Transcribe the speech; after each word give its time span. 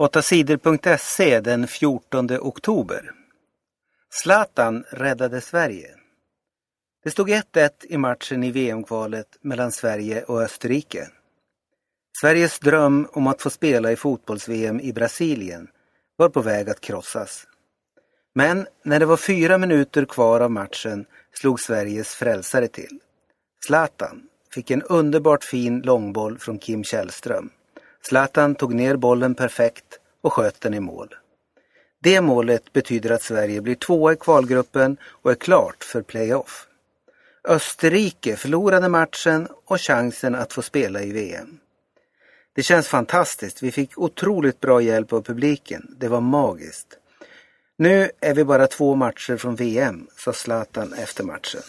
8sidor.se 0.00 1.40
den 1.40 1.66
14 1.66 2.30
oktober. 2.30 3.12
Zlatan 4.22 4.84
räddade 4.90 5.40
Sverige. 5.40 5.88
Det 7.04 7.10
stod 7.10 7.28
1-1 7.28 7.70
i 7.82 7.96
matchen 7.96 8.44
i 8.44 8.50
VM-kvalet 8.50 9.26
mellan 9.40 9.72
Sverige 9.72 10.22
och 10.22 10.42
Österrike. 10.42 11.08
Sveriges 12.20 12.58
dröm 12.58 13.08
om 13.12 13.26
att 13.26 13.42
få 13.42 13.50
spela 13.50 13.92
i 13.92 13.96
fotbolls-VM 13.96 14.80
i 14.80 14.92
Brasilien 14.92 15.68
var 16.16 16.28
på 16.28 16.40
väg 16.40 16.70
att 16.70 16.80
krossas. 16.80 17.46
Men 18.34 18.66
när 18.82 19.00
det 19.00 19.06
var 19.06 19.16
fyra 19.16 19.58
minuter 19.58 20.04
kvar 20.04 20.40
av 20.40 20.50
matchen 20.50 21.06
slog 21.32 21.60
Sveriges 21.60 22.14
frälsare 22.14 22.68
till. 22.68 23.00
Zlatan 23.66 24.22
fick 24.54 24.70
en 24.70 24.82
underbart 24.82 25.44
fin 25.44 25.80
långboll 25.80 26.38
från 26.38 26.58
Kim 26.58 26.84
Källström. 26.84 27.50
Zlatan 28.02 28.54
tog 28.54 28.74
ner 28.74 28.96
bollen 28.96 29.34
perfekt 29.34 30.00
och 30.20 30.32
sköt 30.32 30.60
den 30.60 30.74
i 30.74 30.80
mål. 30.80 31.14
Det 32.02 32.20
målet 32.20 32.72
betyder 32.72 33.10
att 33.10 33.22
Sverige 33.22 33.60
blir 33.60 33.74
tvåa 33.74 34.12
i 34.12 34.16
kvalgruppen 34.16 34.96
och 35.04 35.30
är 35.30 35.34
klart 35.34 35.84
för 35.84 36.02
playoff. 36.02 36.66
Österrike 37.44 38.36
förlorade 38.36 38.88
matchen 38.88 39.48
och 39.64 39.80
chansen 39.80 40.34
att 40.34 40.52
få 40.52 40.62
spela 40.62 41.02
i 41.02 41.12
VM. 41.12 41.58
Det 42.52 42.62
känns 42.62 42.88
fantastiskt. 42.88 43.62
Vi 43.62 43.72
fick 43.72 43.98
otroligt 43.98 44.60
bra 44.60 44.80
hjälp 44.80 45.12
av 45.12 45.22
publiken. 45.22 45.96
Det 45.98 46.08
var 46.08 46.20
magiskt. 46.20 46.98
Nu 47.76 48.10
är 48.20 48.34
vi 48.34 48.44
bara 48.44 48.66
två 48.66 48.94
matcher 48.94 49.36
från 49.36 49.56
VM, 49.56 50.06
sa 50.16 50.32
Zlatan 50.32 50.92
efter 50.92 51.24
matchen. 51.24 51.62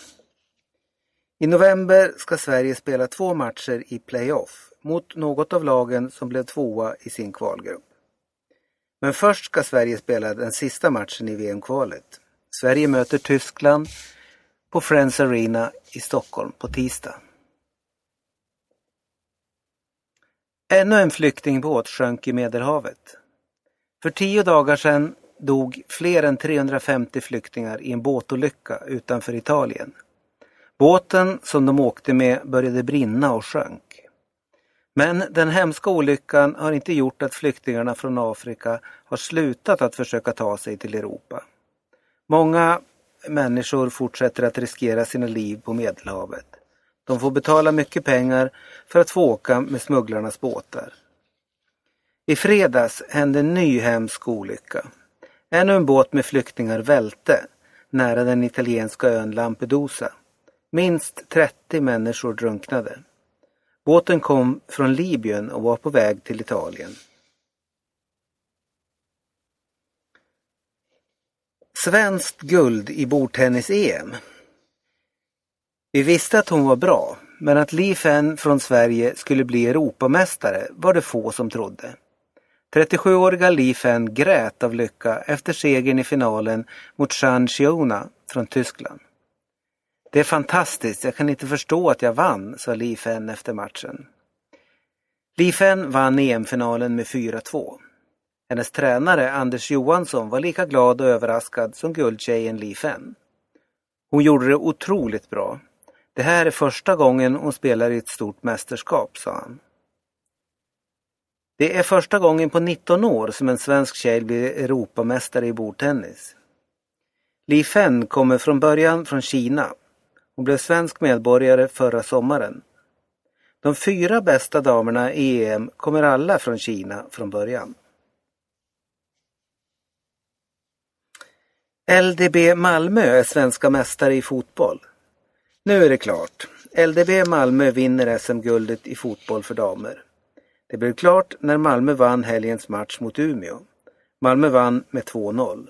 I 1.40 1.48
november 1.48 2.14
ska 2.18 2.38
Sverige 2.38 2.76
spela 2.76 3.08
två 3.08 3.34
matcher 3.34 3.84
i 3.88 4.00
playoff 4.00 4.71
mot 4.82 5.16
något 5.16 5.54
av 5.54 5.64
lagen 5.64 6.12
som 6.12 6.30
blev 6.30 6.44
tvåa 6.44 6.96
i 7.00 7.10
sin 7.10 7.34
kvalgrupp. 7.34 7.84
Men 9.02 9.14
först 9.14 9.46
ska 9.46 9.64
Sverige 9.64 9.98
spela 9.98 10.34
den 10.34 10.52
sista 10.52 10.90
matchen 10.90 11.30
i 11.30 11.36
VM-kvalet. 11.36 12.20
Sverige 12.62 12.88
möter 12.88 13.18
Tyskland 13.18 13.88
på 14.72 14.82
Friends 14.82 15.20
Arena 15.20 15.72
i 15.92 16.00
Stockholm 16.00 16.52
på 16.58 16.68
tisdag. 16.68 17.16
Ännu 20.74 20.96
en 20.96 21.12
flyktingbåt 21.12 21.88
sjönk 21.88 22.28
i 22.28 22.34
Medelhavet. 22.34 23.18
För 24.04 24.10
tio 24.10 24.44
dagar 24.44 24.76
sedan 24.76 25.16
dog 25.40 25.82
fler 25.88 26.24
än 26.24 26.38
350 26.38 27.22
flyktingar 27.22 27.82
i 27.82 27.92
en 27.92 28.02
båtolycka 28.02 28.78
utanför 28.88 29.36
Italien. 29.36 29.94
Båten 30.80 31.40
som 31.44 31.66
de 31.66 31.80
åkte 31.80 32.14
med 32.14 32.42
började 32.46 32.84
brinna 32.84 33.34
och 33.34 33.46
sjönk. 33.46 34.02
Men 34.96 35.24
den 35.30 35.50
hemska 35.50 35.90
olyckan 35.90 36.56
har 36.56 36.72
inte 36.72 36.94
gjort 36.94 37.22
att 37.22 37.34
flyktingarna 37.34 37.96
från 37.96 38.18
Afrika 38.18 38.80
har 38.84 39.18
slutat 39.18 39.82
att 39.82 39.96
försöka 39.96 40.32
ta 40.32 40.58
sig 40.58 40.78
till 40.78 40.96
Europa. 40.96 41.44
Många 42.30 42.82
människor 43.28 43.90
fortsätter 43.90 44.44
att 44.44 44.58
riskera 44.58 45.06
sina 45.06 45.28
liv 45.28 45.62
på 45.64 45.74
Medelhavet. 45.74 46.46
De 47.04 47.20
får 47.20 47.32
betala 47.32 47.72
mycket 47.72 48.06
pengar 48.06 48.50
för 48.88 49.00
att 49.00 49.12
få 49.12 49.22
åka 49.22 49.62
med 49.62 49.82
smugglarnas 49.82 50.42
båtar. 50.42 50.94
I 52.26 52.36
fredags 52.36 53.04
hände 53.10 53.40
en 53.40 53.54
ny 53.54 53.80
hemsk 53.80 54.28
olycka. 54.28 54.86
Ännu 55.52 55.74
en 55.74 55.86
båt 55.86 56.14
med 56.14 56.26
flyktingar 56.26 56.80
välte 56.80 57.46
nära 57.90 58.24
den 58.24 58.44
italienska 58.44 59.08
ön 59.08 59.32
Lampedusa. 59.32 60.14
Minst 60.72 61.30
30 61.30 61.82
människor 61.82 62.34
drunknade. 62.34 63.00
Båten 63.86 64.20
kom 64.20 64.62
från 64.68 64.94
Libyen 64.94 65.52
och 65.52 65.62
var 65.62 65.78
på 65.78 65.90
väg 65.90 66.24
till 66.24 66.42
Italien. 66.42 66.92
Svenskt 71.84 72.42
guld 72.42 72.90
i 72.90 73.06
bordtennis-EM. 73.06 74.16
Vi 75.92 76.04
visste 76.04 76.40
att 76.40 76.50
hon 76.50 76.66
var 76.66 76.76
bra, 76.76 77.18
men 77.40 77.58
att 77.58 77.74
Li 77.74 77.96
Fen 77.96 78.38
från 78.38 78.60
Sverige 78.60 79.16
skulle 79.16 79.44
bli 79.44 79.68
Europamästare 79.68 80.68
var 80.72 80.94
det 80.94 81.02
få 81.02 81.32
som 81.32 81.50
trodde. 81.50 81.96
37-åriga 82.76 83.50
Li 83.50 83.74
Fen 83.74 84.14
grät 84.14 84.64
av 84.64 84.76
lycka 84.76 85.18
efter 85.18 85.54
segern 85.54 86.00
i 86.00 86.04
finalen 86.04 86.66
mot 86.96 87.14
Chan 87.14 87.48
Chiona 87.48 88.10
från 88.32 88.48
Tyskland. 88.48 89.00
Det 90.14 90.20
är 90.20 90.24
fantastiskt, 90.24 91.04
jag 91.04 91.16
kan 91.16 91.30
inte 91.30 91.48
förstå 91.48 91.90
att 91.90 92.02
jag 92.02 92.14
vann, 92.14 92.58
sa 92.58 92.76
Li 92.76 92.96
Fen 92.96 93.30
efter 93.30 93.54
matchen. 93.54 94.08
Li 95.38 95.52
Fen 95.52 95.92
vann 95.92 96.20
EM-finalen 96.20 96.96
med 96.96 97.06
4-2. 97.06 97.78
Hennes 98.50 98.72
tränare 98.72 99.32
Anders 99.32 99.72
Johansson 99.72 100.30
var 100.30 100.40
lika 100.40 100.66
glad 100.66 101.02
och 101.02 101.08
överraskad 101.08 101.76
som 101.76 101.94
guldtjejen 101.94 102.58
Li 102.58 102.76
Fen. 102.76 103.16
Hon 104.10 104.24
gjorde 104.24 104.48
det 104.48 104.56
otroligt 104.56 105.30
bra. 105.30 105.60
Det 106.16 106.24
här 106.24 106.46
är 106.46 106.52
första 106.52 106.96
gången 106.96 107.36
hon 107.36 107.54
spelar 107.54 107.92
i 107.92 107.98
ett 107.98 108.10
stort 108.10 108.44
mästerskap, 108.44 109.18
sa 109.18 109.34
han. 109.34 109.60
Det 111.58 111.78
är 111.78 111.84
första 111.84 112.20
gången 112.20 112.50
på 112.50 112.60
19 112.60 113.04
år 113.04 113.32
som 113.32 113.50
en 113.50 113.58
svensk 113.58 113.96
tjej 113.96 114.22
blir 114.22 114.64
Europamästare 114.64 115.48
i 115.48 115.54
bordtennis. 115.54 116.36
Li 117.48 117.64
Fen 117.64 118.08
kommer 118.08 118.38
från 118.38 118.60
början 118.60 119.06
från 119.06 119.22
Kina 119.22 119.74
hon 120.36 120.46
blev 120.46 120.58
svensk 120.58 121.02
medborgare 121.02 121.68
förra 121.68 122.04
sommaren. 122.04 122.62
De 123.60 123.76
fyra 123.76 124.22
bästa 124.22 124.62
damerna 124.62 125.14
i 125.14 125.46
EM 125.46 125.70
kommer 125.78 126.04
alla 126.04 126.40
från 126.40 126.58
Kina 126.58 127.06
från 127.12 127.30
början. 127.30 127.74
LDB 132.02 132.58
Malmö 132.58 133.02
är 133.02 133.24
svenska 133.24 133.70
mästare 133.70 134.16
i 134.16 134.22
fotboll. 134.22 134.80
Nu 135.66 135.84
är 135.84 135.90
det 135.90 135.98
klart. 135.98 136.48
LDB 136.78 137.28
Malmö 137.28 137.72
vinner 137.72 138.18
SM-guldet 138.18 138.88
i 138.88 138.96
fotboll 138.96 139.44
för 139.44 139.56
damer. 139.56 140.04
Det 140.70 140.78
blev 140.78 140.94
klart 140.94 141.36
när 141.40 141.58
Malmö 141.58 141.94
vann 141.94 142.24
helgens 142.24 142.70
match 142.70 143.00
mot 143.00 143.20
Umeå. 143.20 143.60
Malmö 144.22 144.50
vann 144.50 144.84
med 144.90 145.04
2-0. 145.04 145.68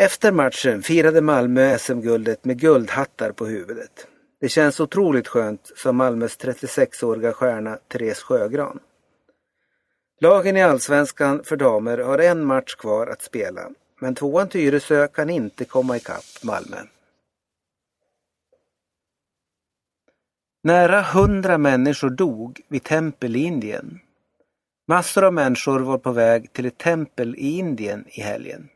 Efter 0.00 0.32
matchen 0.32 0.82
firade 0.82 1.20
Malmö 1.20 1.78
SM-guldet 1.78 2.44
med 2.44 2.60
guldhattar 2.60 3.32
på 3.32 3.46
huvudet. 3.46 4.06
Det 4.40 4.48
känns 4.48 4.80
otroligt 4.80 5.28
skönt, 5.28 5.72
sa 5.76 5.92
Malmös 5.92 6.38
36-åriga 6.38 7.32
stjärna 7.32 7.78
Therese 7.88 8.22
Sjögran. 8.22 8.80
Lagen 10.20 10.56
i 10.56 10.62
Allsvenskan 10.62 11.44
för 11.44 11.56
damer 11.56 11.98
har 11.98 12.18
en 12.18 12.44
match 12.44 12.74
kvar 12.74 13.06
att 13.06 13.22
spela, 13.22 13.70
men 14.00 14.14
tvåan 14.14 14.48
Tyresö 14.48 15.08
kan 15.08 15.30
inte 15.30 15.64
komma 15.64 15.96
ikapp 15.96 16.44
Malmö. 16.44 16.76
Nära 20.62 21.02
hundra 21.02 21.58
människor 21.58 22.10
dog 22.10 22.60
vid 22.68 22.84
tempel 22.84 23.36
i 23.36 23.38
Indien. 23.38 24.00
Massor 24.88 25.24
av 25.24 25.32
människor 25.32 25.80
var 25.80 25.98
på 25.98 26.12
väg 26.12 26.52
till 26.52 26.66
ett 26.66 26.78
tempel 26.78 27.34
i 27.34 27.58
Indien 27.58 28.04
i 28.08 28.20
helgen. 28.20 28.68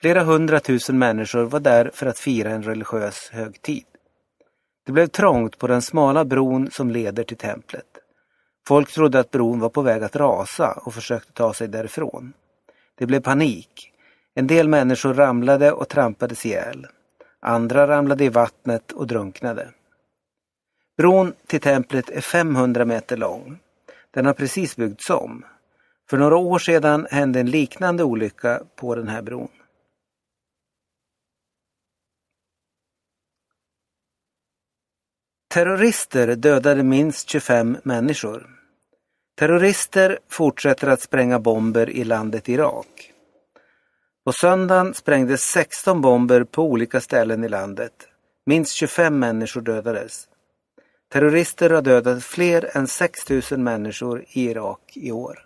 Flera 0.00 0.22
hundratusen 0.22 0.98
människor 0.98 1.44
var 1.44 1.60
där 1.60 1.90
för 1.94 2.06
att 2.06 2.18
fira 2.18 2.50
en 2.50 2.62
religiös 2.62 3.30
högtid. 3.32 3.84
Det 4.86 4.92
blev 4.92 5.06
trångt 5.06 5.58
på 5.58 5.66
den 5.66 5.82
smala 5.82 6.24
bron 6.24 6.70
som 6.70 6.90
leder 6.90 7.24
till 7.24 7.36
templet. 7.36 7.86
Folk 8.68 8.92
trodde 8.92 9.20
att 9.20 9.30
bron 9.30 9.60
var 9.60 9.68
på 9.68 9.82
väg 9.82 10.02
att 10.02 10.16
rasa 10.16 10.72
och 10.72 10.94
försökte 10.94 11.32
ta 11.32 11.54
sig 11.54 11.68
därifrån. 11.68 12.32
Det 12.98 13.06
blev 13.06 13.20
panik. 13.20 13.92
En 14.34 14.46
del 14.46 14.68
människor 14.68 15.14
ramlade 15.14 15.72
och 15.72 15.88
trampades 15.88 16.46
ihjäl. 16.46 16.86
Andra 17.40 17.88
ramlade 17.88 18.24
i 18.24 18.28
vattnet 18.28 18.92
och 18.92 19.06
drunknade. 19.06 19.68
Bron 20.96 21.32
till 21.46 21.60
templet 21.60 22.10
är 22.10 22.20
500 22.20 22.84
meter 22.84 23.16
lång. 23.16 23.58
Den 24.10 24.26
har 24.26 24.34
precis 24.34 24.76
byggts 24.76 25.10
om. 25.10 25.44
För 26.10 26.18
några 26.18 26.36
år 26.36 26.58
sedan 26.58 27.06
hände 27.10 27.40
en 27.40 27.50
liknande 27.50 28.04
olycka 28.04 28.60
på 28.76 28.94
den 28.94 29.08
här 29.08 29.22
bron. 29.22 29.48
Terrorister 35.56 36.36
dödade 36.36 36.82
minst 36.82 37.28
25 37.28 37.78
människor. 37.82 38.46
Terrorister 39.38 40.18
fortsätter 40.28 40.88
att 40.88 41.00
spränga 41.00 41.38
bomber 41.38 41.90
i 41.90 42.04
landet 42.04 42.48
Irak. 42.48 43.12
På 44.24 44.32
söndagen 44.32 44.94
sprängdes 44.94 45.42
16 45.42 46.00
bomber 46.00 46.44
på 46.44 46.62
olika 46.62 47.00
ställen 47.00 47.44
i 47.44 47.48
landet. 47.48 47.92
Minst 48.46 48.72
25 48.72 49.18
människor 49.18 49.60
dödades. 49.60 50.28
Terrorister 51.12 51.70
har 51.70 51.82
dödat 51.82 52.24
fler 52.24 52.76
än 52.76 52.86
6 52.86 53.30
000 53.30 53.60
människor 53.60 54.24
i 54.28 54.44
Irak 54.44 54.92
i 54.94 55.12
år. 55.12 55.45